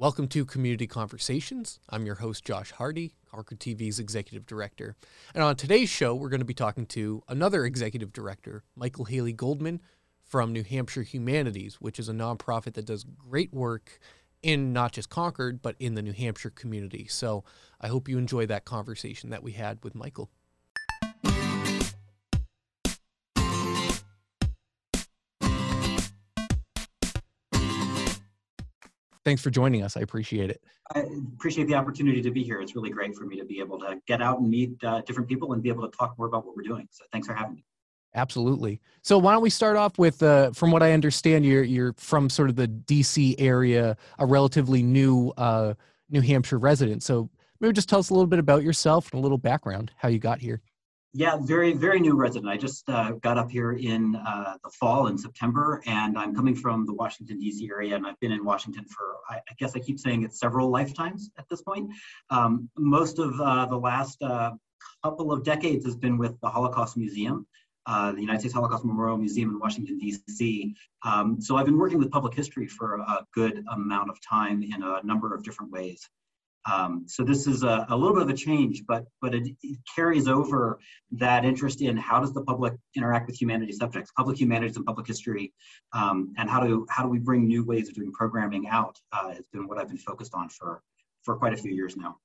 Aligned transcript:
Welcome 0.00 0.28
to 0.28 0.44
Community 0.44 0.86
Conversations. 0.86 1.80
I'm 1.88 2.06
your 2.06 2.14
host, 2.14 2.44
Josh 2.44 2.70
Hardy, 2.70 3.16
Concord 3.28 3.58
TV's 3.58 3.98
executive 3.98 4.46
director. 4.46 4.94
And 5.34 5.42
on 5.42 5.56
today's 5.56 5.88
show, 5.88 6.14
we're 6.14 6.28
going 6.28 6.38
to 6.38 6.44
be 6.44 6.54
talking 6.54 6.86
to 6.86 7.24
another 7.26 7.64
executive 7.64 8.12
director, 8.12 8.62
Michael 8.76 9.06
Haley 9.06 9.32
Goldman 9.32 9.80
from 10.22 10.52
New 10.52 10.62
Hampshire 10.62 11.02
Humanities, 11.02 11.80
which 11.80 11.98
is 11.98 12.08
a 12.08 12.12
nonprofit 12.12 12.74
that 12.74 12.84
does 12.84 13.02
great 13.02 13.52
work 13.52 13.98
in 14.40 14.72
not 14.72 14.92
just 14.92 15.10
Concord, 15.10 15.62
but 15.62 15.74
in 15.80 15.96
the 15.96 16.02
New 16.02 16.12
Hampshire 16.12 16.50
community. 16.50 17.08
So 17.08 17.42
I 17.80 17.88
hope 17.88 18.08
you 18.08 18.18
enjoy 18.18 18.46
that 18.46 18.64
conversation 18.64 19.30
that 19.30 19.42
we 19.42 19.50
had 19.50 19.82
with 19.82 19.96
Michael. 19.96 20.30
Thanks 29.28 29.42
for 29.42 29.50
joining 29.50 29.82
us. 29.82 29.94
I 29.94 30.00
appreciate 30.00 30.48
it. 30.48 30.62
I 30.94 31.00
appreciate 31.34 31.66
the 31.68 31.74
opportunity 31.74 32.22
to 32.22 32.30
be 32.30 32.42
here. 32.42 32.62
It's 32.62 32.74
really 32.74 32.88
great 32.88 33.14
for 33.14 33.26
me 33.26 33.38
to 33.38 33.44
be 33.44 33.60
able 33.60 33.78
to 33.80 34.00
get 34.06 34.22
out 34.22 34.38
and 34.40 34.48
meet 34.48 34.82
uh, 34.82 35.02
different 35.02 35.28
people 35.28 35.52
and 35.52 35.62
be 35.62 35.68
able 35.68 35.86
to 35.86 35.94
talk 35.94 36.16
more 36.16 36.28
about 36.28 36.46
what 36.46 36.56
we're 36.56 36.62
doing. 36.62 36.88
So 36.90 37.04
thanks 37.12 37.26
for 37.26 37.34
having 37.34 37.56
me. 37.56 37.64
Absolutely. 38.14 38.80
So 39.02 39.18
why 39.18 39.34
don't 39.34 39.42
we 39.42 39.50
start 39.50 39.76
off 39.76 39.98
with, 39.98 40.22
uh, 40.22 40.52
from 40.52 40.70
what 40.70 40.82
I 40.82 40.92
understand, 40.92 41.44
you're 41.44 41.62
you're 41.62 41.92
from 41.98 42.30
sort 42.30 42.48
of 42.48 42.56
the 42.56 42.68
D.C. 42.68 43.36
area, 43.38 43.98
a 44.18 44.24
relatively 44.24 44.82
new 44.82 45.30
uh, 45.36 45.74
New 46.08 46.22
Hampshire 46.22 46.56
resident. 46.56 47.02
So 47.02 47.28
maybe 47.60 47.74
just 47.74 47.90
tell 47.90 47.98
us 47.98 48.08
a 48.08 48.14
little 48.14 48.26
bit 48.26 48.38
about 48.38 48.62
yourself 48.62 49.12
and 49.12 49.18
a 49.18 49.22
little 49.22 49.36
background, 49.36 49.92
how 49.98 50.08
you 50.08 50.18
got 50.18 50.40
here. 50.40 50.62
Yeah, 51.14 51.38
very, 51.40 51.72
very 51.72 52.00
new 52.00 52.14
resident. 52.14 52.50
I 52.50 52.58
just 52.58 52.88
uh, 52.88 53.12
got 53.22 53.38
up 53.38 53.50
here 53.50 53.72
in 53.72 54.14
uh, 54.14 54.58
the 54.62 54.70
fall 54.70 55.06
in 55.06 55.16
September, 55.16 55.82
and 55.86 56.18
I'm 56.18 56.34
coming 56.34 56.54
from 56.54 56.84
the 56.84 56.92
Washington, 56.92 57.38
D.C. 57.38 57.66
area, 57.70 57.96
and 57.96 58.06
I've 58.06 58.20
been 58.20 58.32
in 58.32 58.44
Washington 58.44 58.84
for, 58.84 59.16
I, 59.28 59.36
I 59.36 59.54
guess 59.58 59.74
I 59.74 59.78
keep 59.78 59.98
saying 59.98 60.22
it's 60.22 60.38
several 60.38 60.68
lifetimes 60.70 61.30
at 61.38 61.46
this 61.48 61.62
point. 61.62 61.90
Um, 62.28 62.68
most 62.76 63.18
of 63.18 63.40
uh, 63.40 63.64
the 63.66 63.78
last 63.78 64.22
uh, 64.22 64.52
couple 65.02 65.32
of 65.32 65.44
decades 65.44 65.86
has 65.86 65.96
been 65.96 66.18
with 66.18 66.38
the 66.40 66.48
Holocaust 66.48 66.96
Museum. 66.96 67.46
Uh, 67.86 68.12
the 68.12 68.20
United 68.20 68.40
States 68.40 68.52
Holocaust 68.52 68.84
Memorial 68.84 69.16
Museum 69.16 69.48
in 69.48 69.58
Washington, 69.58 69.98
D.C. 69.98 70.74
Um, 71.06 71.40
so 71.40 71.56
I've 71.56 71.64
been 71.64 71.78
working 71.78 71.98
with 71.98 72.10
public 72.10 72.34
history 72.34 72.66
for 72.66 72.96
a 72.96 73.24
good 73.32 73.64
amount 73.72 74.10
of 74.10 74.18
time 74.20 74.62
in 74.62 74.82
a 74.82 75.02
number 75.02 75.34
of 75.34 75.42
different 75.42 75.72
ways. 75.72 76.06
Um, 76.66 77.04
so 77.06 77.24
this 77.24 77.46
is 77.46 77.62
a, 77.62 77.86
a, 77.88 77.96
little 77.96 78.14
bit 78.14 78.24
of 78.24 78.30
a 78.30 78.34
change, 78.34 78.82
but 78.86 79.04
but 79.22 79.34
it, 79.34 79.48
it, 79.62 79.78
carries 79.94 80.28
over 80.28 80.78
that 81.12 81.44
interest 81.44 81.80
in 81.80 81.96
how 81.96 82.20
does 82.20 82.32
the 82.34 82.42
public 82.42 82.74
interact 82.94 83.26
with 83.26 83.40
humanities 83.40 83.78
subjects, 83.78 84.10
public 84.16 84.38
humanities 84.38 84.76
and 84.76 84.84
public 84.84 85.06
history, 85.06 85.52
um, 85.92 86.34
and 86.36 86.50
how 86.50 86.60
do 86.60 86.86
how 86.90 87.04
do 87.04 87.08
we 87.08 87.18
bring 87.18 87.46
new 87.46 87.64
ways 87.64 87.88
of 87.88 87.94
doing 87.94 88.12
programming 88.12 88.68
out? 88.68 88.98
Uh, 89.12 89.30
has 89.30 89.46
been 89.52 89.66
what 89.66 89.78
I've 89.78 89.88
been 89.88 89.98
focused 89.98 90.34
on 90.34 90.48
for 90.48 90.82
for 91.22 91.36
quite 91.36 91.52
a 91.52 91.56
few 91.56 91.72
years 91.72 91.96
now. 91.96 92.16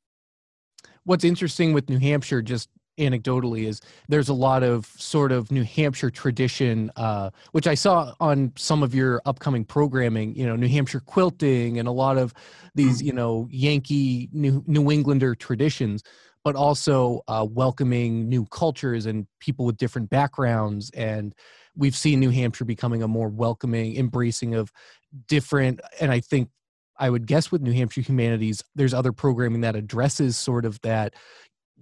What's 1.03 1.23
interesting 1.23 1.73
with 1.73 1.90
New 1.90 2.00
Hampshire, 2.00 2.42
just 2.42 2.70
anecdotally 2.97 3.66
is 3.66 3.81
there's 4.08 4.30
a 4.30 4.33
lot 4.33 4.63
of 4.63 4.86
sort 4.86 5.31
of 5.31 5.52
New 5.52 5.63
Hampshire 5.63 6.09
tradition, 6.09 6.91
uh, 6.95 7.30
which 7.52 7.67
I 7.67 7.75
saw 7.75 8.13
on 8.19 8.52
some 8.55 8.83
of 8.83 8.94
your 8.94 9.22
upcoming 9.25 9.66
programming. 9.66 10.35
You 10.35 10.45
know, 10.45 10.55
New 10.55 10.67
Hampshire 10.67 11.00
quilting 11.00 11.80
and 11.80 11.88
a 11.88 11.91
lot 11.91 12.17
of 12.17 12.33
these, 12.75 13.02
you 13.02 13.13
know, 13.13 13.47
Yankee 13.52 14.30
New 14.31 14.63
New 14.67 14.91
Englander 14.91 15.35
traditions, 15.35 16.03
but 16.44 16.55
also 16.55 17.22
uh, 17.27 17.45
welcoming 17.50 18.30
new 18.30 18.45
cultures 18.45 19.05
and 19.05 19.28
people 19.39 19.66
with 19.66 19.78
different 19.78 20.09
backgrounds. 20.09 20.89
And 20.91 21.33
we've 21.75 21.95
seen 21.95 22.19
New 22.19 22.30
Hampshire 22.30 22.66
becoming 22.66 23.02
a 23.02 23.07
more 23.07 23.30
welcoming, 23.30 23.95
embracing 23.95 24.53
of 24.55 24.72
different. 25.28 25.81
And 26.00 26.11
I 26.11 26.19
think 26.19 26.50
I 26.97 27.09
would 27.09 27.25
guess 27.25 27.52
with 27.52 27.61
New 27.61 27.73
Hampshire 27.73 28.02
Humanities, 28.02 28.63
there's 28.75 28.94
other 28.94 29.11
programming 29.11 29.61
that 29.61 29.75
addresses 29.75 30.38
sort 30.38 30.66
of 30.66 30.80
that, 30.81 31.16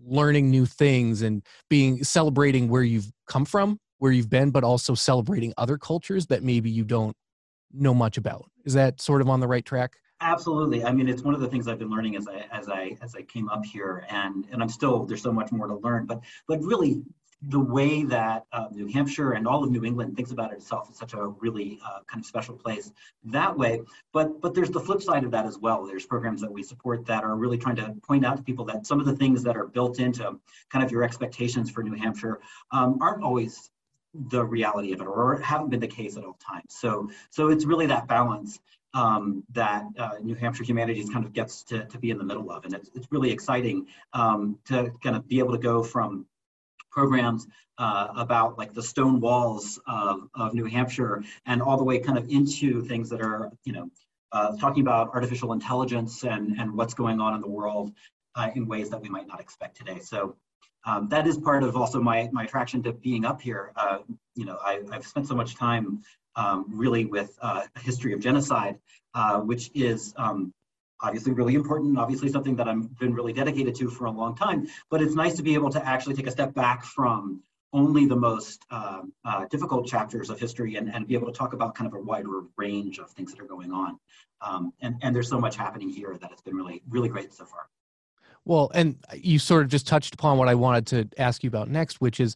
learning 0.06 0.50
new 0.50 0.66
things 0.66 1.22
and 1.22 1.44
being 1.70 2.04
celebrating 2.04 2.70
where 2.70 2.84
you've 2.84 3.12
come 3.28 3.46
from 3.46 3.80
where 4.02 4.12
you've 4.12 4.32
been 4.32 4.50
but 4.50 4.64
also 4.64 4.96
celebrating 4.96 5.54
other 5.60 5.78
cultures 5.78 6.26
that 6.26 6.42
maybe 6.42 6.72
you 6.72 6.84
don't 6.84 7.16
know 7.72 7.94
much 7.94 8.18
about. 8.18 8.50
Is 8.66 8.74
that 8.74 9.00
sort 9.00 9.22
of 9.22 9.30
on 9.30 9.40
the 9.40 9.48
right 9.48 9.64
track? 9.64 9.94
Absolutely. 10.22 10.84
I 10.84 10.92
mean 10.92 11.08
it's 11.08 11.22
one 11.22 11.36
of 11.36 11.40
the 11.40 11.48
things 11.48 11.68
i've 11.68 11.80
been 11.80 11.90
learning 11.90 12.16
as 12.16 12.28
i 12.28 12.46
as 12.52 12.68
i 12.68 12.98
as 13.02 13.16
i 13.16 13.22
came 13.22 13.48
up 13.50 13.64
here 13.64 14.06
and 14.10 14.48
and 14.52 14.62
i'm 14.62 14.70
still 14.70 15.06
there's 15.06 15.22
so 15.22 15.32
much 15.32 15.52
more 15.52 15.68
to 15.68 15.76
learn 15.76 16.06
but 16.06 16.22
but 16.48 16.60
really 16.62 17.04
the 17.48 17.60
way 17.60 18.04
that 18.04 18.46
uh, 18.54 18.68
New 18.72 18.88
Hampshire 18.88 19.32
and 19.32 19.48
all 19.48 19.64
of 19.64 19.72
New 19.72 19.84
England 19.84 20.16
thinks 20.16 20.32
about 20.32 20.54
itself 20.54 20.90
is 20.92 20.98
such 20.98 21.14
a 21.14 21.28
really 21.28 21.80
uh, 21.84 22.00
kind 22.06 22.22
of 22.22 22.26
special 22.26 22.56
place 22.56 22.92
that 23.26 23.58
way. 23.58 23.82
But 24.14 24.42
but 24.42 24.54
there's 24.54 24.70
the 24.70 24.80
flip 24.80 25.02
side 25.02 25.24
of 25.24 25.32
that 25.32 25.46
as 25.46 25.58
well. 25.58 25.86
There's 25.86 26.06
programs 26.06 26.42
that 26.42 26.52
we 26.52 26.62
support 26.62 27.06
that 27.08 27.24
are 27.24 27.36
really 27.36 27.58
trying 27.58 27.78
to 27.78 27.96
point 28.04 28.26
out 28.26 28.38
to 28.38 28.44
people 28.44 28.66
that 28.66 28.86
some 28.86 29.00
of 29.00 29.06
the 29.06 29.16
things 29.16 29.42
that 29.44 29.58
are 29.58 29.66
built 29.66 30.00
into 30.00 30.40
kind 30.70 30.86
of 30.86 30.92
your 30.92 31.04
expectations 31.04 31.72
for 31.72 31.82
New 31.82 31.96
Hampshire 31.96 32.40
um, 32.72 33.00
aren't 33.02 33.24
always 33.24 33.72
the 34.14 34.44
reality 34.44 34.92
of 34.92 35.02
it 35.02 35.08
or 35.08 35.38
haven't 35.38 35.70
been 35.70 35.80
the 35.80 35.88
case 35.88 36.18
at 36.18 36.24
all 36.24 36.38
times. 36.46 36.66
So 36.70 37.10
so 37.32 37.50
it's 37.50 37.66
really 37.66 37.88
that 37.88 38.08
balance 38.08 38.60
um, 38.94 39.44
that 39.54 39.86
uh, 39.98 40.16
New 40.22 40.36
Hampshire 40.36 40.64
Humanities 40.64 41.10
kind 41.10 41.26
of 41.26 41.34
gets 41.34 41.64
to, 41.64 41.86
to 41.86 41.98
be 41.98 42.12
in 42.12 42.18
the 42.18 42.26
middle 42.26 42.52
of. 42.52 42.66
And 42.66 42.74
it's, 42.74 42.90
it's 42.94 43.08
really 43.10 43.32
exciting 43.32 43.88
um, 44.14 44.60
to 44.66 44.92
kind 45.02 45.16
of 45.16 45.28
be 45.28 45.40
able 45.40 45.54
to 45.54 45.58
go 45.58 45.82
from 45.82 46.26
programs 46.92 47.48
uh, 47.78 48.10
about 48.16 48.58
like 48.58 48.74
the 48.74 48.84
stone 48.84 49.20
walls 49.20 49.80
of, 49.88 50.28
of 50.36 50.54
New 50.54 50.66
Hampshire 50.66 51.24
and 51.46 51.62
all 51.62 51.78
the 51.78 51.84
way 51.84 52.00
kind 52.00 52.18
of 52.18 52.30
into 52.30 52.82
things 52.84 53.10
that 53.10 53.22
are, 53.22 53.52
you 53.64 53.74
know, 53.74 53.90
uh, 54.32 54.56
talking 54.58 54.82
about 54.82 55.10
artificial 55.14 55.52
intelligence 55.54 56.24
and, 56.24 56.58
and 56.60 56.74
what's 56.74 56.94
going 56.94 57.20
on 57.20 57.34
in 57.34 57.42
the 57.42 57.50
world 57.50 57.92
uh, 58.36 58.50
in 58.56 58.68
ways 58.68 58.90
that 58.90 59.02
we 59.02 59.10
might 59.10 59.28
not 59.28 59.40
expect 59.40 59.76
today. 59.76 60.00
So 60.00 60.36
um, 60.86 61.10
that 61.10 61.28
is 61.28 61.38
part 61.38 61.64
of 61.64 61.76
also 61.76 62.00
my, 62.02 62.30
my 62.32 62.44
attraction 62.44 62.82
to 62.84 62.94
being 62.94 63.26
up 63.26 63.42
here. 63.42 63.72
Uh, 63.76 64.00
you 64.36 64.46
know, 64.46 64.58
I, 64.64 64.82
have 64.92 65.06
spent 65.06 65.28
so 65.28 65.36
much 65.36 65.56
time 65.56 66.02
um, 66.36 66.66
really 66.70 67.06
with 67.06 67.38
uh, 67.42 67.64
a 67.76 67.80
history 67.80 68.14
of 68.14 68.20
genocide, 68.20 68.80
uh, 69.14 69.40
which 69.40 69.70
is 69.74 70.14
um, 70.18 70.54
obviously 71.02 71.32
really 71.32 71.56
important, 71.56 71.98
obviously 71.98 72.30
something 72.30 72.56
that 72.56 72.68
I've 72.68 72.98
been 73.00 73.14
really 73.14 73.34
dedicated 73.34 73.76
to 73.76 73.90
for 73.90 74.06
a 74.06 74.12
long 74.12 74.36
time, 74.36 74.68
but 74.90 75.02
it's 75.02 75.16
nice 75.16 75.36
to 75.36 75.44
be 75.44 75.54
able 75.54 75.70
to 75.72 75.86
actually 75.86 76.16
take 76.16 76.28
a 76.28 76.32
step 76.32 76.54
back 76.54 76.84
from 76.84 77.42
only 77.74 78.06
the 78.06 78.16
most 78.16 78.66
uh, 78.70 79.02
uh, 79.24 79.46
difficult 79.50 79.88
chapters 79.88 80.30
of 80.30 80.40
history 80.40 80.76
and, 80.76 80.94
and 80.94 81.08
be 81.08 81.14
able 81.14 81.28
to 81.28 81.34
talk 81.34 81.54
about 81.54 81.74
kind 81.74 81.88
of 81.88 81.94
a 81.94 82.02
wider 82.02 82.42
range 82.58 83.00
of 83.00 83.10
things 83.12 83.32
that 83.32 83.42
are 83.42 83.48
going 83.48 83.72
on. 83.72 83.98
Um, 84.42 84.74
and, 84.82 84.96
and 85.02 85.16
there's 85.16 85.30
so 85.30 85.40
much 85.40 85.56
happening 85.56 85.90
here 85.90 86.18
that 86.20 86.32
it's 86.32 86.42
been 86.42 86.56
really, 86.56 86.82
really 86.90 87.08
great 87.08 87.34
so 87.34 87.46
far. 87.46 87.68
Well, 88.44 88.72
and 88.74 88.98
you 89.16 89.40
sort 89.40 89.64
of 89.64 89.70
just 89.70 89.88
touched 89.88 90.16
upon 90.16 90.38
what 90.38 90.48
I 90.48 90.56
wanted 90.56 90.88
to 90.88 91.10
ask 91.18 91.44
you 91.44 91.48
about 91.48 91.70
next, 91.70 92.02
which 92.02 92.20
is 92.20 92.36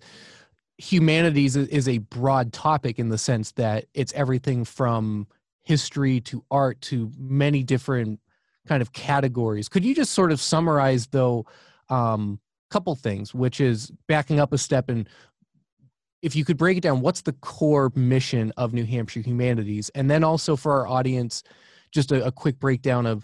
humanities 0.78 1.56
is 1.56 1.88
a 1.88 1.98
broad 1.98 2.54
topic 2.54 3.00
in 3.00 3.10
the 3.10 3.18
sense 3.18 3.52
that 3.54 3.86
it's 3.94 4.14
everything 4.14 4.66
from 4.66 5.28
history 5.64 6.22
to 6.22 6.44
art 6.52 6.80
to 6.82 7.12
many 7.18 7.64
different 7.64 8.20
kind 8.68 8.82
of 8.82 8.94
categories. 8.94 9.70
Could 9.70 9.86
you 9.86 9.96
just 9.96 10.14
sort 10.14 10.32
of 10.32 10.42
summarize 10.42 11.08
though 11.08 11.46
um 11.90 12.40
couple 12.72 12.96
things, 12.96 13.34
which 13.34 13.62
is 13.62 13.92
backing 14.08 14.40
up 14.40 14.52
a 14.52 14.58
step 14.58 14.90
and 14.90 15.08
if 16.22 16.36
you 16.36 16.44
could 16.44 16.58
break 16.58 16.76
it 16.76 16.82
down, 16.82 17.02
what's 17.02 17.22
the 17.22 17.34
core 17.34 17.92
mission 17.94 18.52
of 18.58 18.74
New 18.74 18.84
Hampshire 18.84 19.20
Humanities? 19.20 19.90
And 19.94 20.10
then 20.10 20.24
also 20.24 20.56
for 20.56 20.72
our 20.72 20.88
audience, 20.88 21.44
just 21.92 22.12
a, 22.12 22.26
a 22.26 22.32
quick 22.32 22.60
breakdown 22.60 23.06
of 23.06 23.24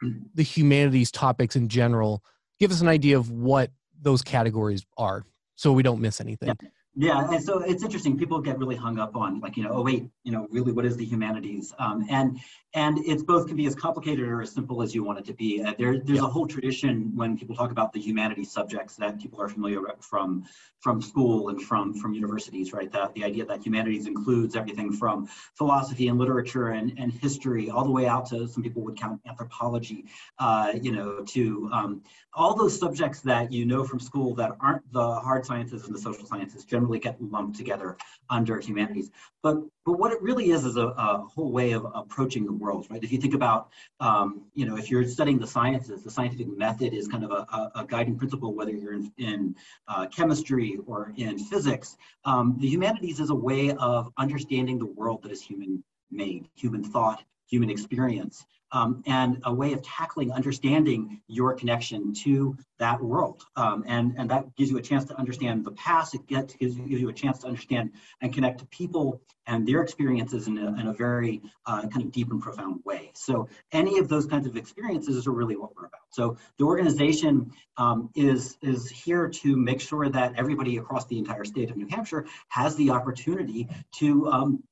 the 0.34 0.42
humanities 0.42 1.10
topics 1.10 1.56
in 1.56 1.68
general. 1.68 2.24
Give 2.58 2.70
us 2.70 2.80
an 2.80 2.88
idea 2.88 3.18
of 3.18 3.30
what 3.30 3.70
those 4.00 4.22
categories 4.22 4.86
are 4.96 5.24
so 5.56 5.72
we 5.72 5.82
don't 5.82 6.00
miss 6.00 6.20
anything. 6.22 6.48
Yeah. 6.48 6.68
Yeah, 6.94 7.26
and 7.30 7.42
so 7.42 7.60
it's 7.60 7.82
interesting. 7.82 8.18
People 8.18 8.38
get 8.40 8.58
really 8.58 8.76
hung 8.76 8.98
up 8.98 9.16
on 9.16 9.40
like, 9.40 9.56
you 9.56 9.64
know, 9.64 9.70
oh 9.72 9.82
wait, 9.82 10.04
you 10.24 10.32
know, 10.32 10.46
really, 10.50 10.72
what 10.72 10.84
is 10.84 10.94
the 10.94 11.06
humanities? 11.06 11.72
Um, 11.78 12.04
and 12.10 12.38
and 12.74 12.98
it's 13.06 13.22
both 13.22 13.46
can 13.46 13.56
be 13.56 13.66
as 13.66 13.74
complicated 13.74 14.26
or 14.28 14.42
as 14.42 14.52
simple 14.52 14.82
as 14.82 14.94
you 14.94 15.02
want 15.02 15.18
it 15.18 15.24
to 15.26 15.32
be. 15.32 15.62
Uh, 15.62 15.72
there, 15.78 15.98
there's 15.98 16.18
yeah. 16.18 16.24
a 16.24 16.28
whole 16.28 16.46
tradition 16.46 17.12
when 17.14 17.36
people 17.36 17.54
talk 17.56 17.70
about 17.70 17.94
the 17.94 18.00
humanities 18.00 18.52
subjects 18.52 18.96
that 18.96 19.18
people 19.18 19.40
are 19.40 19.48
familiar 19.48 19.80
with 19.80 20.02
from 20.02 20.44
from 20.80 21.00
school 21.00 21.48
and 21.48 21.62
from 21.62 21.94
from 21.94 22.12
universities, 22.12 22.74
right? 22.74 22.92
That 22.92 23.14
the 23.14 23.24
idea 23.24 23.46
that 23.46 23.64
humanities 23.64 24.06
includes 24.06 24.54
everything 24.54 24.92
from 24.92 25.28
philosophy 25.54 26.08
and 26.08 26.18
literature 26.18 26.68
and, 26.68 26.92
and 26.98 27.10
history, 27.10 27.70
all 27.70 27.84
the 27.84 27.90
way 27.90 28.06
out 28.06 28.26
to 28.26 28.46
some 28.46 28.62
people 28.62 28.82
would 28.82 28.98
count 28.98 29.18
anthropology, 29.26 30.04
uh, 30.38 30.72
you 30.78 30.92
know, 30.92 31.22
to 31.28 31.70
um, 31.72 32.02
all 32.34 32.54
those 32.54 32.78
subjects 32.78 33.20
that 33.20 33.50
you 33.50 33.64
know 33.64 33.82
from 33.82 33.98
school 33.98 34.34
that 34.34 34.52
aren't 34.60 34.92
the 34.92 35.14
hard 35.20 35.46
sciences 35.46 35.86
and 35.86 35.94
the 35.94 35.98
social 35.98 36.26
sciences 36.26 36.64
generally 36.64 36.81
get 36.98 37.20
lumped 37.20 37.56
together 37.56 37.96
under 38.30 38.60
humanities. 38.60 39.10
But 39.42 39.56
but 39.84 39.98
what 39.98 40.12
it 40.12 40.22
really 40.22 40.50
is 40.50 40.64
is 40.64 40.76
a, 40.76 40.86
a 40.86 41.26
whole 41.34 41.50
way 41.50 41.72
of 41.72 41.86
approaching 41.94 42.44
the 42.46 42.52
world, 42.52 42.86
right? 42.88 43.02
If 43.02 43.10
you 43.10 43.18
think 43.18 43.34
about, 43.34 43.70
um, 43.98 44.42
you 44.54 44.64
know, 44.64 44.76
if 44.76 44.90
you're 44.90 45.04
studying 45.04 45.38
the 45.38 45.46
sciences, 45.46 46.02
the 46.02 46.10
scientific 46.10 46.46
method 46.56 46.94
is 46.94 47.08
kind 47.08 47.24
of 47.24 47.32
a, 47.32 47.72
a 47.74 47.84
guiding 47.86 48.16
principle, 48.16 48.54
whether 48.54 48.70
you're 48.70 48.94
in, 48.94 49.12
in 49.18 49.56
uh, 49.88 50.06
chemistry 50.06 50.78
or 50.86 51.12
in 51.16 51.38
physics. 51.38 51.96
Um, 52.24 52.56
the 52.58 52.68
humanities 52.68 53.18
is 53.18 53.30
a 53.30 53.34
way 53.34 53.72
of 53.72 54.12
understanding 54.18 54.78
the 54.78 54.86
world 54.86 55.22
that 55.24 55.32
is 55.32 55.42
human 55.42 55.82
made, 56.12 56.48
human 56.54 56.84
thought, 56.84 57.24
human 57.48 57.70
experience. 57.70 58.46
Um, 58.72 59.02
and 59.06 59.40
a 59.44 59.54
way 59.54 59.72
of 59.72 59.82
tackling 59.82 60.32
understanding 60.32 61.20
your 61.28 61.54
connection 61.54 62.12
to 62.14 62.56
that 62.78 63.00
world. 63.02 63.44
Um, 63.56 63.84
and, 63.86 64.14
and 64.18 64.30
that 64.30 64.56
gives 64.56 64.70
you 64.70 64.78
a 64.78 64.82
chance 64.82 65.04
to 65.06 65.18
understand 65.18 65.64
the 65.64 65.72
past. 65.72 66.14
It 66.14 66.26
gets, 66.26 66.54
gives, 66.54 66.76
you, 66.76 66.86
gives 66.86 67.00
you 67.00 67.08
a 67.08 67.12
chance 67.12 67.40
to 67.40 67.46
understand 67.46 67.92
and 68.20 68.32
connect 68.32 68.58
to 68.60 68.66
people 68.66 69.20
and 69.46 69.66
their 69.66 69.82
experiences 69.82 70.46
in 70.46 70.56
a, 70.58 70.80
in 70.80 70.86
a 70.86 70.92
very 70.92 71.42
uh, 71.66 71.82
kind 71.88 72.02
of 72.02 72.12
deep 72.12 72.30
and 72.30 72.40
profound 72.40 72.80
way. 72.84 73.10
So 73.14 73.48
any 73.72 73.98
of 73.98 74.08
those 74.08 74.26
kinds 74.26 74.46
of 74.46 74.56
experiences 74.56 75.26
are 75.26 75.32
really 75.32 75.56
what 75.56 75.74
we're 75.76 75.86
about. 75.86 76.00
So 76.10 76.36
the 76.58 76.64
organization 76.64 77.52
um, 77.76 78.10
is, 78.14 78.56
is 78.62 78.88
here 78.88 79.28
to 79.28 79.56
make 79.56 79.80
sure 79.80 80.08
that 80.08 80.34
everybody 80.36 80.76
across 80.76 81.06
the 81.06 81.18
entire 81.18 81.44
state 81.44 81.70
of 81.70 81.76
New 81.76 81.88
Hampshire 81.90 82.26
has 82.48 82.76
the 82.76 82.90
opportunity 82.90 83.68
to 83.96 84.28
um, 84.28 84.62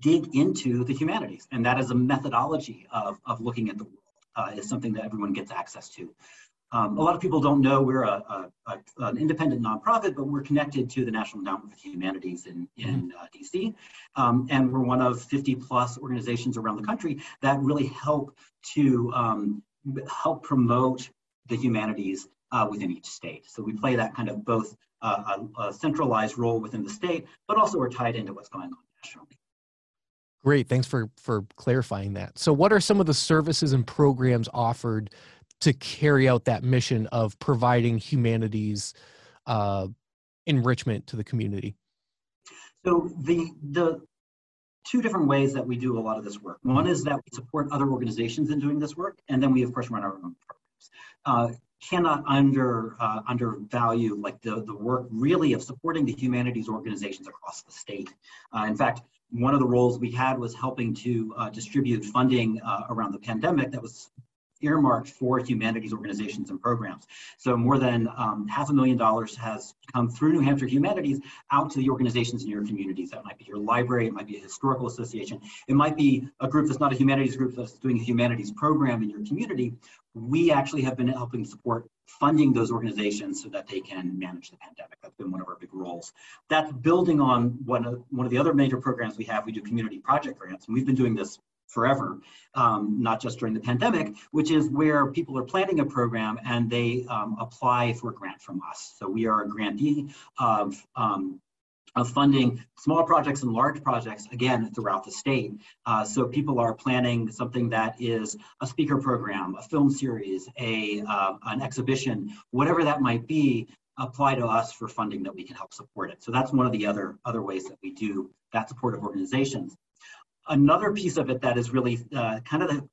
dig 0.00 0.34
into 0.34 0.84
the 0.84 0.94
humanities. 0.94 1.46
And 1.52 1.64
that 1.66 1.78
is 1.78 1.90
a 1.90 1.94
methodology 1.94 2.86
of, 2.92 3.20
of 3.26 3.40
looking 3.40 3.68
at 3.70 3.78
the 3.78 3.84
world, 3.84 3.96
uh, 4.36 4.52
is 4.56 4.68
something 4.68 4.92
that 4.94 5.04
everyone 5.04 5.32
gets 5.32 5.50
access 5.50 5.88
to. 5.90 6.14
Um, 6.72 6.98
a 6.98 7.02
lot 7.02 7.16
of 7.16 7.20
people 7.20 7.40
don't 7.40 7.60
know 7.60 7.82
we're 7.82 8.04
a, 8.04 8.48
a, 8.66 8.72
a, 8.72 9.04
an 9.06 9.18
independent 9.18 9.60
nonprofit, 9.60 10.14
but 10.14 10.24
we're 10.28 10.42
connected 10.42 10.88
to 10.90 11.04
the 11.04 11.10
National 11.10 11.40
Endowment 11.40 11.72
for 11.72 11.80
the 11.82 11.90
Humanities 11.90 12.46
in, 12.46 12.68
in 12.76 13.12
uh, 13.20 13.26
DC. 13.36 13.74
Um, 14.14 14.46
and 14.50 14.72
we're 14.72 14.80
one 14.80 15.02
of 15.02 15.20
50 15.20 15.56
plus 15.56 15.98
organizations 15.98 16.56
around 16.56 16.76
the 16.76 16.84
country 16.84 17.22
that 17.42 17.58
really 17.60 17.86
help 17.86 18.36
to 18.74 19.12
um, 19.12 19.62
help 20.08 20.44
promote 20.44 21.10
the 21.48 21.56
humanities 21.56 22.28
uh, 22.52 22.66
within 22.70 22.92
each 22.92 23.06
state. 23.06 23.50
So 23.50 23.62
we 23.62 23.72
play 23.72 23.96
that 23.96 24.14
kind 24.14 24.28
of 24.28 24.44
both 24.44 24.76
uh, 25.02 25.38
a, 25.58 25.72
centralized 25.72 26.38
role 26.38 26.60
within 26.60 26.84
the 26.84 26.90
state, 26.90 27.26
but 27.48 27.56
also 27.56 27.78
we're 27.78 27.90
tied 27.90 28.16
into 28.16 28.32
what's 28.32 28.48
going 28.48 28.66
on 28.66 28.78
nationally. 29.02 29.39
Great, 30.42 30.68
thanks 30.68 30.86
for 30.86 31.10
for 31.16 31.44
clarifying 31.56 32.14
that. 32.14 32.38
So, 32.38 32.52
what 32.52 32.72
are 32.72 32.80
some 32.80 32.98
of 33.00 33.06
the 33.06 33.14
services 33.14 33.72
and 33.72 33.86
programs 33.86 34.48
offered 34.54 35.10
to 35.60 35.72
carry 35.74 36.28
out 36.28 36.46
that 36.46 36.64
mission 36.64 37.06
of 37.08 37.38
providing 37.38 37.98
humanities 37.98 38.94
uh, 39.46 39.88
enrichment 40.46 41.06
to 41.08 41.16
the 41.16 41.24
community? 41.24 41.76
So, 42.86 43.10
the 43.18 43.50
the 43.70 44.00
two 44.86 45.02
different 45.02 45.28
ways 45.28 45.52
that 45.52 45.66
we 45.66 45.76
do 45.76 45.98
a 45.98 46.00
lot 46.00 46.16
of 46.16 46.24
this 46.24 46.40
work. 46.40 46.58
One 46.62 46.86
is 46.86 47.04
that 47.04 47.16
we 47.16 47.30
support 47.34 47.68
other 47.70 47.90
organizations 47.90 48.50
in 48.50 48.58
doing 48.58 48.78
this 48.78 48.96
work, 48.96 49.18
and 49.28 49.42
then 49.42 49.52
we 49.52 49.62
of 49.62 49.74
course 49.74 49.90
run 49.90 50.02
our 50.02 50.14
own 50.14 50.34
programs. 50.46 50.90
Uh, 51.26 51.48
cannot 51.86 52.22
under 52.26 52.96
uh, 53.00 53.20
undervalue 53.28 54.14
like 54.14 54.40
the 54.42 54.62
the 54.64 54.74
work 54.74 55.06
really 55.10 55.52
of 55.52 55.62
supporting 55.62 56.04
the 56.04 56.12
humanities 56.12 56.68
organizations 56.68 57.28
across 57.28 57.62
the 57.62 57.72
state. 57.72 58.12
Uh, 58.54 58.64
in 58.64 58.76
fact, 58.76 59.02
one 59.32 59.54
of 59.54 59.60
the 59.60 59.66
roles 59.66 59.98
we 59.98 60.10
had 60.10 60.38
was 60.38 60.54
helping 60.54 60.94
to 60.94 61.34
uh, 61.36 61.50
distribute 61.50 62.04
funding 62.04 62.60
uh, 62.62 62.84
around 62.90 63.12
the 63.12 63.18
pandemic 63.18 63.70
that 63.72 63.82
was 63.82 64.10
earmarked 64.62 65.08
for 65.08 65.38
humanities 65.38 65.92
organizations 65.92 66.50
and 66.50 66.60
programs. 66.60 67.06
So 67.38 67.56
more 67.56 67.78
than 67.78 68.08
um, 68.16 68.46
half 68.48 68.70
a 68.70 68.72
million 68.72 68.96
dollars 68.96 69.34
has 69.36 69.74
come 69.92 70.10
through 70.10 70.32
New 70.32 70.40
Hampshire 70.40 70.66
Humanities 70.66 71.20
out 71.50 71.70
to 71.72 71.78
the 71.78 71.88
organizations 71.88 72.44
in 72.44 72.50
your 72.50 72.64
communities. 72.66 73.10
That 73.10 73.24
might 73.24 73.38
be 73.38 73.44
your 73.46 73.58
library, 73.58 74.06
it 74.06 74.12
might 74.12 74.26
be 74.26 74.36
a 74.36 74.40
historical 74.40 74.86
association, 74.86 75.40
it 75.68 75.74
might 75.74 75.96
be 75.96 76.28
a 76.40 76.48
group 76.48 76.66
that's 76.66 76.80
not 76.80 76.92
a 76.92 76.96
humanities 76.96 77.36
group 77.36 77.56
that's 77.56 77.72
doing 77.72 77.98
a 77.98 78.02
humanities 78.02 78.52
program 78.52 79.02
in 79.02 79.10
your 79.10 79.24
community. 79.24 79.74
We 80.14 80.50
actually 80.50 80.82
have 80.82 80.96
been 80.96 81.08
helping 81.08 81.44
support 81.44 81.86
funding 82.18 82.52
those 82.52 82.70
organizations 82.70 83.42
so 83.42 83.48
that 83.50 83.68
they 83.68 83.80
can 83.80 84.18
manage 84.18 84.50
the 84.50 84.56
pandemic. 84.56 84.98
That's 85.02 85.14
been 85.14 85.30
one 85.30 85.40
of 85.40 85.48
our 85.48 85.56
big 85.56 85.72
roles. 85.72 86.12
That's 86.48 86.72
building 86.72 87.20
on 87.20 87.58
one 87.64 87.84
of, 87.84 88.02
one 88.10 88.26
of 88.26 88.30
the 88.30 88.38
other 88.38 88.54
major 88.54 88.78
programs 88.78 89.16
we 89.16 89.24
have. 89.24 89.46
We 89.46 89.52
do 89.52 89.60
community 89.60 89.98
project 89.98 90.38
grants, 90.38 90.66
and 90.66 90.74
we've 90.74 90.86
been 90.86 90.94
doing 90.94 91.14
this 91.14 91.38
forever, 91.70 92.18
um, 92.54 92.96
not 93.00 93.20
just 93.20 93.38
during 93.38 93.54
the 93.54 93.60
pandemic, 93.60 94.14
which 94.32 94.50
is 94.50 94.68
where 94.68 95.06
people 95.06 95.38
are 95.38 95.44
planning 95.44 95.80
a 95.80 95.84
program 95.84 96.38
and 96.44 96.68
they 96.68 97.06
um, 97.08 97.36
apply 97.38 97.92
for 97.92 98.10
a 98.10 98.12
grant 98.12 98.40
from 98.42 98.60
us. 98.68 98.94
So 98.98 99.08
we 99.08 99.26
are 99.26 99.44
a 99.44 99.48
grantee 99.48 100.10
of 100.38 100.84
um, 100.96 101.40
of 101.96 102.10
funding 102.10 102.64
small 102.78 103.04
projects 103.04 103.42
and 103.42 103.52
large 103.52 103.82
projects, 103.82 104.26
again, 104.32 104.72
throughout 104.74 105.04
the 105.04 105.10
state. 105.10 105.52
Uh, 105.86 106.04
so 106.04 106.26
people 106.26 106.58
are 106.58 106.74
planning 106.74 107.30
something 107.30 107.68
that 107.70 107.94
is 108.00 108.36
a 108.60 108.66
speaker 108.66 108.98
program, 108.98 109.54
a 109.56 109.62
film 109.62 109.90
series, 109.90 110.48
a, 110.58 111.02
uh, 111.08 111.34
an 111.46 111.60
exhibition, 111.62 112.32
whatever 112.50 112.84
that 112.84 113.00
might 113.00 113.26
be, 113.26 113.68
apply 113.98 114.34
to 114.34 114.46
us 114.46 114.72
for 114.72 114.88
funding 114.88 115.22
that 115.22 115.34
we 115.34 115.44
can 115.44 115.56
help 115.56 115.74
support 115.74 116.10
it. 116.10 116.22
So 116.22 116.32
that's 116.32 116.52
one 116.52 116.66
of 116.66 116.72
the 116.72 116.86
other, 116.86 117.18
other 117.24 117.42
ways 117.42 117.64
that 117.64 117.76
we 117.82 117.92
do 117.92 118.30
that 118.52 118.68
support 118.68 118.94
of 118.94 119.02
organizations. 119.02 119.76
Another 120.48 120.92
piece 120.92 121.16
of 121.16 121.30
it 121.30 121.42
that 121.42 121.58
is 121.58 121.70
really 121.70 122.00
uh, 122.14 122.40
kind 122.40 122.62
of 122.62 122.70
the 122.70 122.88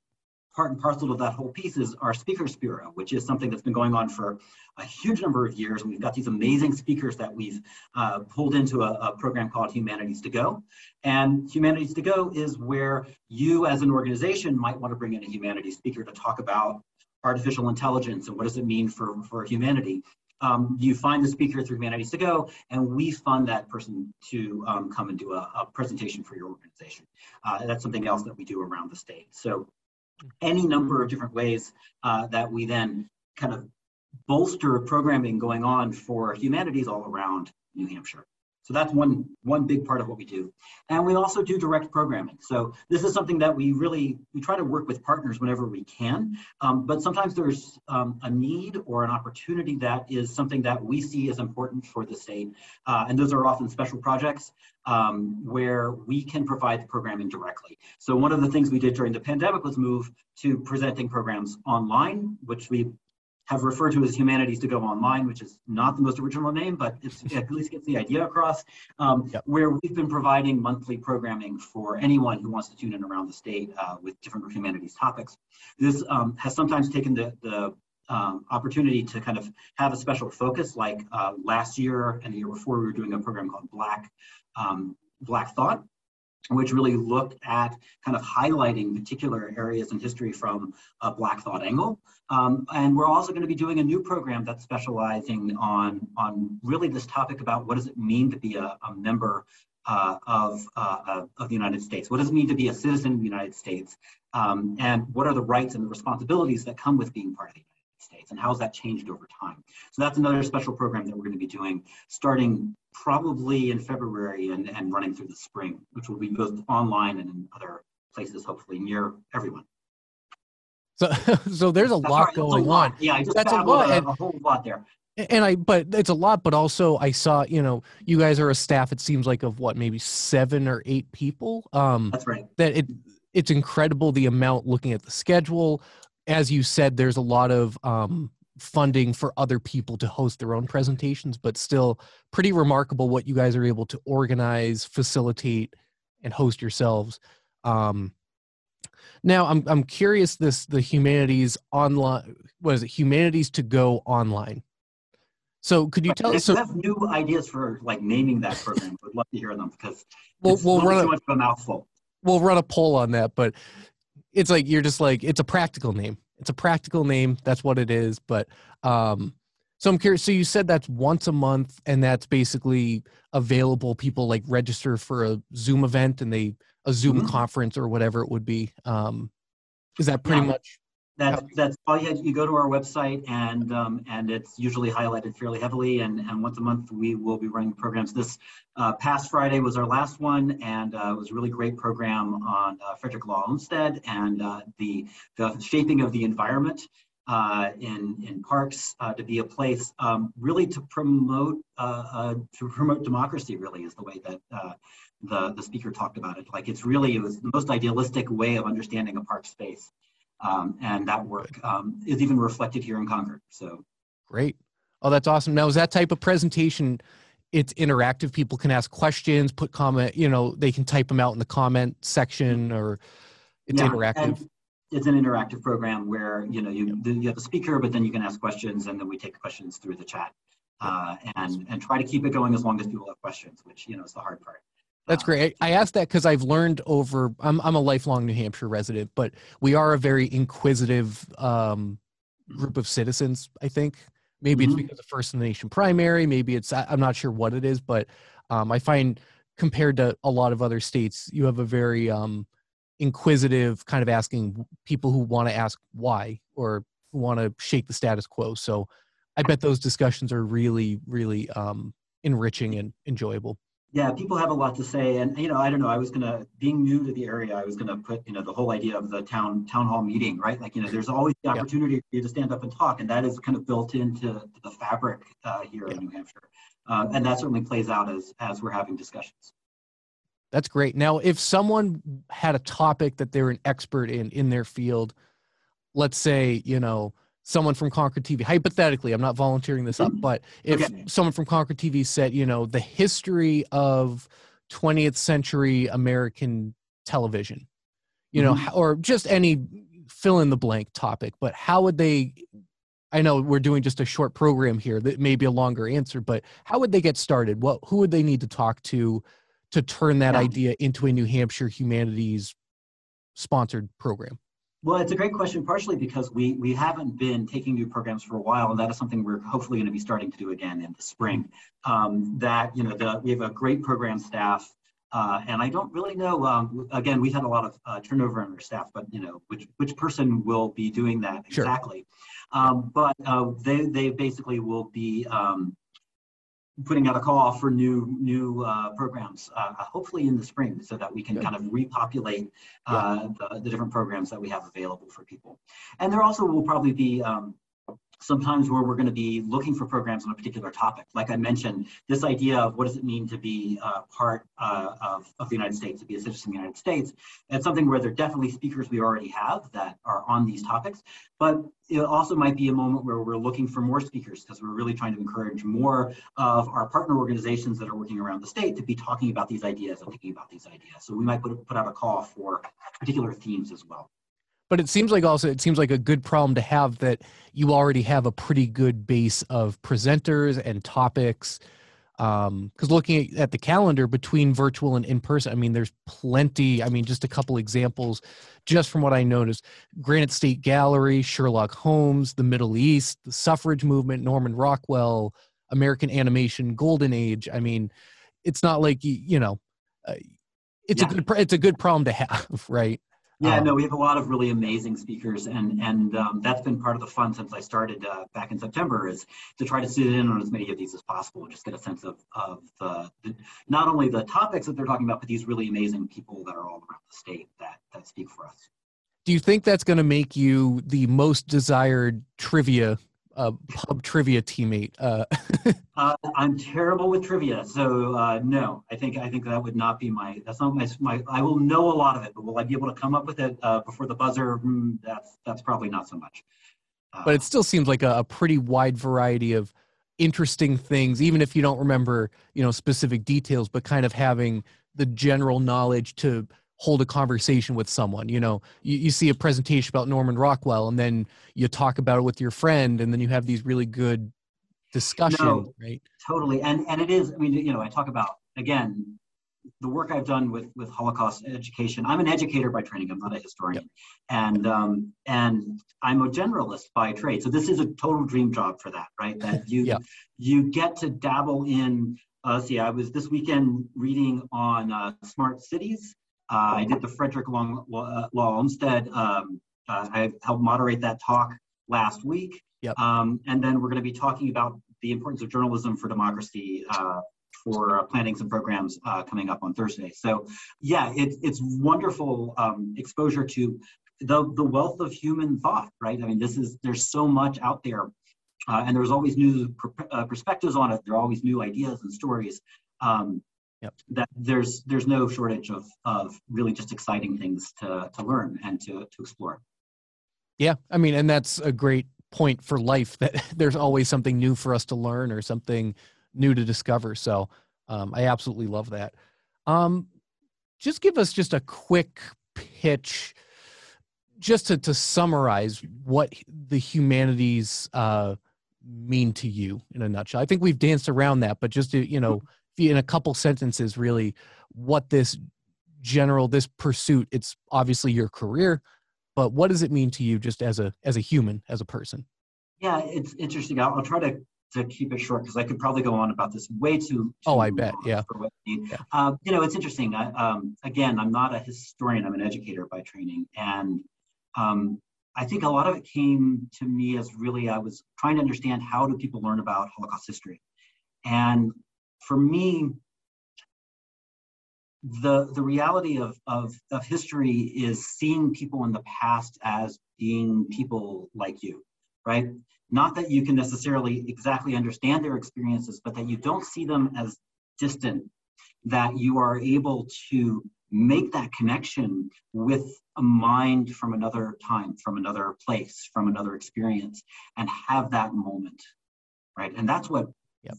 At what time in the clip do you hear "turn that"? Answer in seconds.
309.82-310.34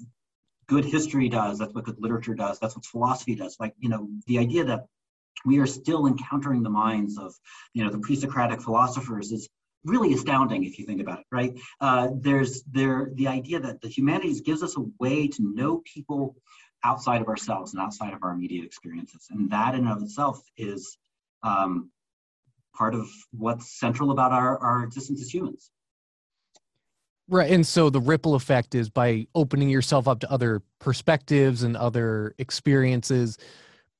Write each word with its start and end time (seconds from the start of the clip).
Good 0.68 0.84
history 0.84 1.28
does. 1.28 1.58
That's 1.58 1.74
what 1.74 1.84
good 1.84 2.00
literature 2.00 2.34
does. 2.34 2.58
That's 2.58 2.76
what 2.76 2.84
philosophy 2.84 3.34
does. 3.34 3.56
Like, 3.58 3.74
you 3.78 3.88
know, 3.88 4.08
the 4.26 4.38
idea 4.38 4.64
that 4.64 4.86
we 5.44 5.58
are 5.58 5.66
still 5.66 6.06
encountering 6.06 6.62
the 6.62 6.70
minds 6.70 7.18
of, 7.18 7.34
you 7.72 7.84
know, 7.84 7.90
the 7.90 7.98
pre-Socratic 7.98 8.60
philosophers 8.60 9.32
is 9.32 9.48
really 9.84 10.12
astounding 10.12 10.64
if 10.64 10.78
you 10.78 10.84
think 10.84 11.00
about 11.00 11.20
it, 11.20 11.26
right? 11.30 11.58
Uh, 11.80 12.08
there's 12.20 12.62
there 12.64 13.10
the 13.14 13.28
idea 13.28 13.60
that 13.60 13.80
the 13.80 13.88
humanities 13.88 14.40
gives 14.40 14.62
us 14.62 14.76
a 14.76 14.84
way 14.98 15.28
to 15.28 15.54
know 15.54 15.82
people 15.84 16.36
outside 16.84 17.20
of 17.20 17.28
ourselves 17.28 17.72
and 17.72 17.82
outside 17.82 18.12
of 18.12 18.22
our 18.22 18.32
immediate 18.32 18.64
experiences, 18.64 19.26
and 19.30 19.50
that 19.50 19.74
in 19.74 19.80
and 19.80 19.88
of 19.88 20.02
itself 20.02 20.40
is 20.56 20.98
um, 21.42 21.90
part 22.74 22.94
of 22.94 23.08
what's 23.30 23.78
central 23.78 24.10
about 24.10 24.32
our, 24.32 24.58
our 24.58 24.84
existence 24.84 25.20
as 25.20 25.32
humans. 25.32 25.70
Right. 27.28 27.50
And 27.50 27.66
so 27.66 27.90
the 27.90 28.00
ripple 28.00 28.34
effect 28.34 28.74
is 28.74 28.88
by 28.88 29.26
opening 29.34 29.68
yourself 29.68 30.08
up 30.08 30.20
to 30.20 30.30
other 30.32 30.62
perspectives 30.78 31.62
and 31.62 31.76
other 31.76 32.34
experiences, 32.38 33.36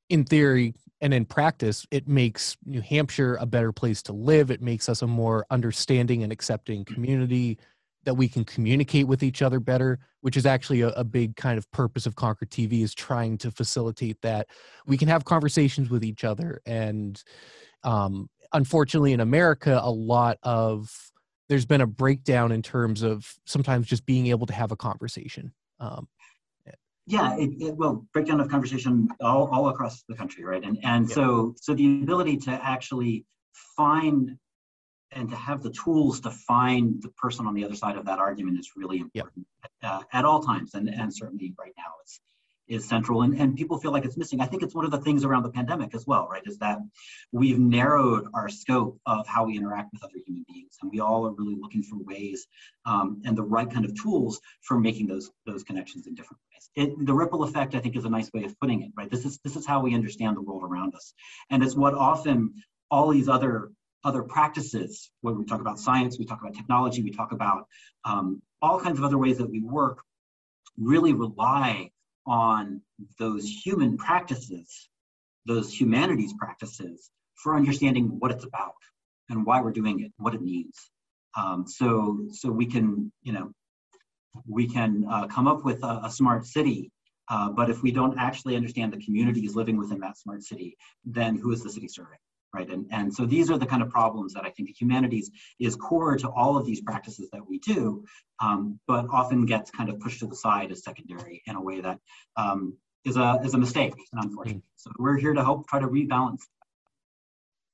in 0.09 0.25
theory, 0.25 0.73
and 1.01 1.15
in 1.15 1.25
practice 1.25 1.87
it 1.91 2.09
makes 2.09 2.57
new 2.65 2.81
hampshire 2.81 3.37
a 3.41 3.47
better 3.47 3.73
place 3.73 4.03
to 4.03 4.13
live 4.13 4.51
it 4.51 4.61
makes 4.61 4.89
us 4.89 5.03
a 5.03 5.07
more 5.07 5.47
understanding 5.51 6.23
and 6.23 6.33
accepting 6.33 6.85
community 6.85 7.59
that 8.05 8.15
we 8.15 8.29
can 8.29 8.45
communicate 8.45 9.07
with 9.07 9.23
each 9.23 9.43
other 9.43 9.61
better 9.61 9.99
which 10.21 10.37
is 10.37 10.47
actually 10.47 10.81
a, 10.81 10.89
a, 10.89 11.05
big 11.05 11.37
kind 11.37 11.59
of 11.59 11.71
purpose 11.71 12.07
of 12.07 12.17
concord 12.17 12.51
tv 12.51 12.83
is 12.83 12.95
trying 12.95 13.39
to 13.39 13.51
facilitate 13.51 14.21
that 14.23 14.49
we 14.87 14.97
can 14.97 15.09
have 15.09 15.25
conversations 15.25 15.91
with 15.91 16.05
each 16.05 16.25
other 16.25 16.61
and 16.67 17.23
um, 17.85 18.29
unfortunately 18.53 19.13
in 19.13 19.21
america 19.21 19.81
a 19.83 19.91
lot 19.91 20.39
of 20.43 21.11
there's 21.49 21.67
been 21.67 21.81
a 21.81 21.87
breakdown 21.87 22.53
in 22.53 22.63
terms 22.63 23.03
of 23.03 23.35
sometimes 23.45 23.87
just 23.87 24.05
being 24.07 24.27
able 24.27 24.47
to 24.47 24.53
have 24.53 24.73
a 24.73 24.77
conversation 24.77 25.53
um, 25.81 26.09
yeah, 27.09 27.37
it, 27.39 27.51
it 27.59 27.77
will 27.77 28.07
breakdown 28.13 28.39
of 28.39 28.51
conversation 28.51 29.09
all, 29.23 29.49
all 29.49 29.71
across 29.71 30.05
the 30.09 30.15
country, 30.15 30.45
right? 30.45 30.63
And 30.63 30.79
and 30.85 31.09
yeah. 31.09 31.15
so 31.15 31.55
so 31.59 31.73
the 31.75 32.03
ability 32.03 32.37
to 32.37 32.51
actually 32.51 33.25
find 33.77 34.37
and 35.13 35.31
to 35.31 35.37
have 35.37 35.63
the 35.63 35.71
tools 35.71 36.21
to 36.21 36.31
find 36.31 37.01
the 37.01 37.09
person 37.11 37.47
on 37.47 37.55
the 37.55 37.65
other 37.65 37.75
side 37.75 37.97
of 37.97 38.05
that 38.05 38.19
argument 38.19 38.59
is 38.59 38.73
really 38.77 38.99
important 38.99 39.47
yeah. 39.83 39.97
uh, 39.97 40.03
at 40.13 40.27
all 40.27 40.43
times, 40.43 40.75
and 40.75 40.91
and 40.91 41.15
certainly 41.15 41.55
right 41.59 41.73
now 41.79 41.93
it's 42.03 42.21
is 42.69 42.89
central 42.89 43.23
and, 43.23 43.35
and 43.41 43.57
people 43.57 43.79
feel 43.79 43.93
like 43.93 44.05
it's 44.05 44.17
missing. 44.17 44.41
I 44.41 44.47
think 44.47 44.63
it's 44.63 44.75
one 44.75 44.85
of 44.85 44.91
the 44.91 44.99
things 44.99 45.25
around 45.25 45.43
the 45.43 45.51
pandemic 45.51 45.95
as 45.95 46.07
well, 46.07 46.29
right? 46.31 46.43
Is 46.45 46.59
that 46.59 46.79
we've 47.33 47.59
narrowed 47.59 48.29
our 48.35 48.49
scope 48.49 48.99
of 49.07 49.27
how 49.27 49.45
we 49.45 49.57
interact 49.57 49.93
with 49.93 50.05
other 50.05 50.19
human 50.25 50.45
beings. 50.49 50.77
And 50.83 50.91
we 50.91 51.01
all 51.01 51.27
are 51.27 51.33
really 51.33 51.57
looking 51.61 51.83
for 51.83 51.97
ways 51.97 52.47
um, 52.85 53.23
and 53.25 53.37
the 53.37 53.43
right 53.43 53.71
kind 53.71 53.85
of 53.85 54.01
tools 54.01 54.41
for 54.63 54.79
making 54.79 55.07
those 55.07 55.31
those 55.47 55.63
connections 55.63 56.07
in 56.07 56.15
different 56.15 56.41
ways. 56.53 56.71
It, 56.89 57.07
the 57.07 57.15
ripple 57.15 57.43
effect, 57.43 57.75
I 57.75 57.81
think, 57.81 57.97
is 57.97 58.05
a 58.05 58.11
nice 58.11 58.31
way 58.33 58.45
of 58.45 58.59
putting 58.61 58.83
it, 58.83 58.91
right? 58.97 59.11
This 59.11 59.25
is 59.25 59.39
this 59.45 59.57
is 59.57 59.67
how 59.67 59.81
we 59.81 59.95
understand 59.95 60.37
the 60.37 60.43
world 60.43 60.63
around 60.63 60.95
us. 60.95 61.15
And 61.51 61.63
it's 61.63 61.75
what 61.75 61.95
often 61.95 62.55
all 62.91 63.11
these 63.11 63.29
other 63.29 63.71
other 64.05 64.23
practices, 64.23 65.11
when 65.23 65.37
we 65.37 65.45
talk 65.45 65.61
about 65.61 65.79
science, 65.79 66.19
we 66.19 66.25
talk 66.25 66.41
about 66.41 66.55
technology, 66.55 67.03
we 67.03 67.11
talk 67.11 67.33
about 67.33 67.67
um, 68.05 68.41
all 68.63 68.81
kinds 68.81 68.99
of 68.99 69.05
other 69.05 69.19
ways 69.19 69.39
that 69.39 69.51
we 69.51 69.61
work, 69.61 70.03
really 70.77 71.13
rely 71.13 71.91
on 72.29 72.81
those 73.19 73.49
human 73.49 73.97
practices, 73.97 74.89
those 75.47 75.73
humanities 75.73 76.35
practices 76.39 77.11
for 77.35 77.57
understanding 77.57 78.17
what 78.19 78.31
it's 78.31 78.45
about 78.45 78.75
and 79.31 79.45
why 79.47 79.61
we're 79.61 79.73
doing 79.73 80.01
it, 80.01 80.13
what 80.19 80.35
it 80.35 80.43
means. 80.43 80.77
Um, 81.37 81.67
so, 81.67 82.27
so 82.33 82.51
we 82.51 82.67
can, 82.67 83.13
you 83.23 83.33
know, 83.33 83.53
we 84.47 84.69
can 84.69 85.05
uh, 85.11 85.27
come 85.27 85.47
up 85.47 85.65
with 85.65 85.83
a, 85.83 86.01
a 86.05 86.11
smart 86.11 86.47
city, 86.47 86.91
uh, 87.29 87.51
but 87.51 87.71
if 87.71 87.83
we 87.83 87.93
don't 87.93 88.19
actually 88.19 88.57
understand 88.57 88.93
the 88.93 89.05
communities 89.05 89.55
living 89.55 89.77
within 89.77 90.01
that 90.01 90.19
smart 90.19 90.43
city, 90.43 90.77
then 91.05 91.37
who 91.37 91.53
is 91.53 91.63
the 91.63 91.71
city 91.71 91.89
serving? 91.89 92.19
Right? 92.55 92.69
And, 92.69 92.87
and 92.91 93.13
so 93.13 93.27
these 93.27 93.51
are 93.51 93.59
the 93.59 93.67
kind 93.67 93.83
of 93.83 93.91
problems 93.91 94.33
that 94.35 94.45
I 94.45 94.51
think 94.51 94.69
the 94.69 94.75
humanities 94.79 95.31
is 95.61 95.77
core 95.77 96.17
to 96.17 96.29
all 96.31 96.57
of 96.57 96.67
these 96.67 96.81
practices 96.81 97.29
that 97.33 97.47
we 97.47 97.59
do, 97.59 98.05
um, 98.41 98.79
but 98.87 99.07
often 99.13 99.47
gets 99.47 99.71
kind 99.71 99.91
of 99.91 100.01
pushed 100.01 100.21
to 100.21 100.27
the 100.27 100.37
side 100.37 100.73
as 100.73 100.83
secondary 100.83 101.43
in 101.47 101.57
a 101.57 101.61
way 101.61 101.81
that 101.81 101.99
um, 102.37 102.77
is 103.05 103.17
a, 103.17 103.41
is 103.45 103.55
a 103.55 103.59
mistake, 103.59 103.95
unfortunately. 104.13 104.61
Mm. 104.61 104.63
So 104.77 104.91
we're 104.99 105.19
here 105.19 105.35
to 105.35 105.43
help 105.43 105.69
try 105.69 105.81
to 105.81 105.89
rebalance. 105.89 106.41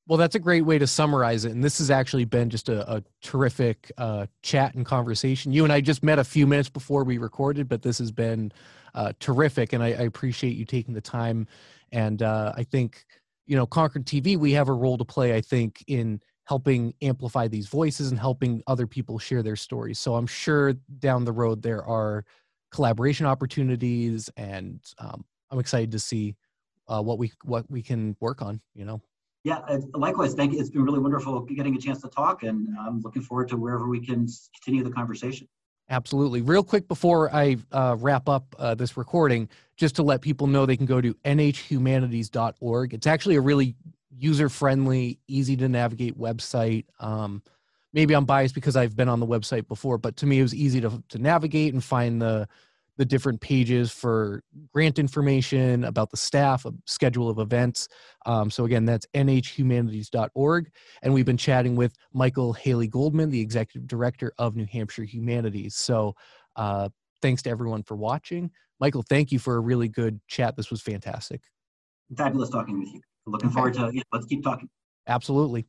Well, 0.07 0.19
that's 0.19 0.35
a 0.35 0.39
great 0.39 0.67
way 0.67 0.79
to 0.79 0.87
summarize 0.87 1.47
it. 1.47 1.53
And 1.53 1.65
this 1.65 1.79
has 1.79 1.91
actually 1.91 2.27
been 2.27 2.51
just 2.51 2.69
a, 2.69 2.97
a 2.97 3.03
terrific 3.23 3.91
uh, 3.97 4.27
chat 4.43 4.75
and 4.75 4.85
conversation. 4.85 5.51
You 5.53 5.65
and 5.65 5.73
I 5.73 5.81
just 5.81 6.03
met 6.03 6.19
a 6.19 6.25
few 6.25 6.47
minutes 6.47 6.69
before 6.69 7.05
we 7.05 7.17
recorded, 7.17 7.69
but 7.69 7.81
this 7.81 7.99
has 7.99 8.13
been 8.13 8.53
uh, 8.95 9.13
terrific. 9.19 9.73
And 9.73 9.83
I, 9.83 9.89
I, 9.89 10.03
appreciate 10.03 10.57
you 10.57 10.67
taking 10.67 10.95
the 10.95 11.01
time. 11.01 11.49
And 11.91 12.23
uh, 12.23 12.53
I 12.55 12.65
think 12.65 13.07
you 13.47 13.57
know, 13.57 13.67
Concord 13.67 14.07
TV, 14.07 14.37
we 14.37 14.53
have 14.53 14.69
a 14.69 14.73
role 14.73 14.99
to 14.99 15.05
play, 15.05 15.35
I 15.35 15.41
think, 15.41 15.85
in 15.87 16.21
helping 16.45 16.95
amplify 17.03 17.49
these 17.49 17.69
voices 17.69 18.11
and 18.11 18.19
helping 18.19 18.63
other 18.67 18.87
people 18.87 19.19
share 19.19 19.43
their 19.43 19.57
stories. 19.57 19.99
So 19.99 20.15
I'm 20.15 20.27
sure 20.27 20.75
down 20.99 21.25
the 21.25 21.33
road 21.33 21.63
there 21.63 21.85
are 21.85 22.25
collaboration 22.71 23.27
opportunities, 23.27 24.29
and 24.37 24.81
um, 24.99 25.25
I'm 25.51 25.59
excited 25.59 25.93
to 25.93 25.99
see 25.99 26.37
uh, 26.89 27.03
what 27.03 27.19
we 27.19 27.33
what 27.45 27.71
we 27.71 27.83
can 27.83 28.17
work 28.21 28.43
on. 28.43 28.61
You 28.75 28.85
know. 28.85 29.03
Yeah, 29.45 29.61
likewise. 29.95 30.35
Thank 30.35 30.55
you. 30.55 30.61
It's 30.61 30.71
been 30.71 30.85
really 30.85 31.01
wonderful 31.01 31.41
getting 31.41 31.77
a 31.77 31.79
chance 31.79 32.01
to 32.03 32.09
talk, 32.09 32.43
and 32.43 32.69
I'm 32.81 33.01
looking 33.01 33.23
forward 33.23 33.49
to 33.51 33.57
wherever 33.57 33.89
we 33.89 34.05
can 34.05 34.27
continue 34.55 34.83
the 34.83 34.91
conversation. 34.91 35.49
Absolutely. 35.91 36.41
Real 36.41 36.63
quick 36.63 36.89
before 36.89 37.35
I 37.35 37.57
uh, 37.71 37.97
wrap 37.99 38.29
up 38.29 38.55
uh, 38.59 38.75
this 38.75 38.97
recording, 38.97 39.49
just 39.77 39.97
to 39.97 40.03
let 40.03 40.23
people 40.23 40.47
know 40.47 40.65
they 40.65 40.77
can 40.77 40.87
go 40.87 41.01
to 41.01 41.15
nhhumanities.org. 41.25 42.95
It's 42.95 43.07
actually 43.07 43.35
a 43.35 43.41
really 43.41 43.75
user 44.17 44.49
friendly, 44.49 45.19
easy 45.27 45.57
to 45.57 45.69
navigate 45.69 46.19
website. 46.19 46.87
Um, 47.01 47.43
maybe 47.93 48.15
I'm 48.15 48.25
biased 48.25 48.55
because 48.55 48.77
I've 48.77 48.97
been 48.97 49.09
on 49.09 49.21
the 49.21 49.27
website 49.27 49.69
before, 49.69 49.99
but 49.99 50.17
to 50.19 50.27
me 50.27 50.39
it 50.39 50.43
was 50.43 50.55
easy 50.55 50.81
to, 50.81 51.03
to 51.11 51.19
navigate 51.19 51.75
and 51.75 51.83
find 51.83 52.23
the 52.23 52.49
the 52.97 53.05
different 53.05 53.41
pages 53.41 53.91
for 53.91 54.43
grant 54.73 54.99
information 54.99 55.85
about 55.85 56.11
the 56.11 56.17
staff, 56.17 56.65
a 56.65 56.73
schedule 56.87 57.29
of 57.29 57.39
events. 57.39 57.89
Um, 58.27 58.51
so 58.51 58.65
again, 58.65 58.85
that's 58.85 59.07
nhhumanities.org. 59.15 60.71
And 61.03 61.13
we've 61.13 61.27
been 61.27 61.37
chatting 61.37 61.77
with 61.77 61.95
Michael 62.13 62.53
Haley 62.53 62.89
Goldman, 62.89 63.31
the 63.31 63.41
executive 63.41 63.89
director 63.89 64.33
of 64.39 64.57
New 64.57 64.67
Hampshire 64.67 65.05
Humanities. 65.05 65.75
So 65.75 66.15
uh, 66.57 66.89
thanks 67.21 67.43
to 67.43 67.51
everyone 67.51 67.83
for 67.83 67.97
watching. 67.97 68.51
Michael, 68.81 69.03
thank 69.03 69.33
you 69.33 69.39
for 69.39 69.57
a 69.57 69.61
really 69.61 69.89
good 69.89 70.21
chat. 70.29 70.57
This 70.57 70.71
was 70.71 70.81
fantastic. 70.81 71.41
Fabulous 72.17 72.51
talking 72.51 72.79
with 72.79 72.93
you. 72.93 73.01
Looking 73.27 73.51
forward 73.51 73.75
to, 73.75 73.91
yeah, 73.93 74.03
let's 74.13 74.27
keep 74.27 74.45
talking. 74.45 74.69
Absolutely. 75.07 75.67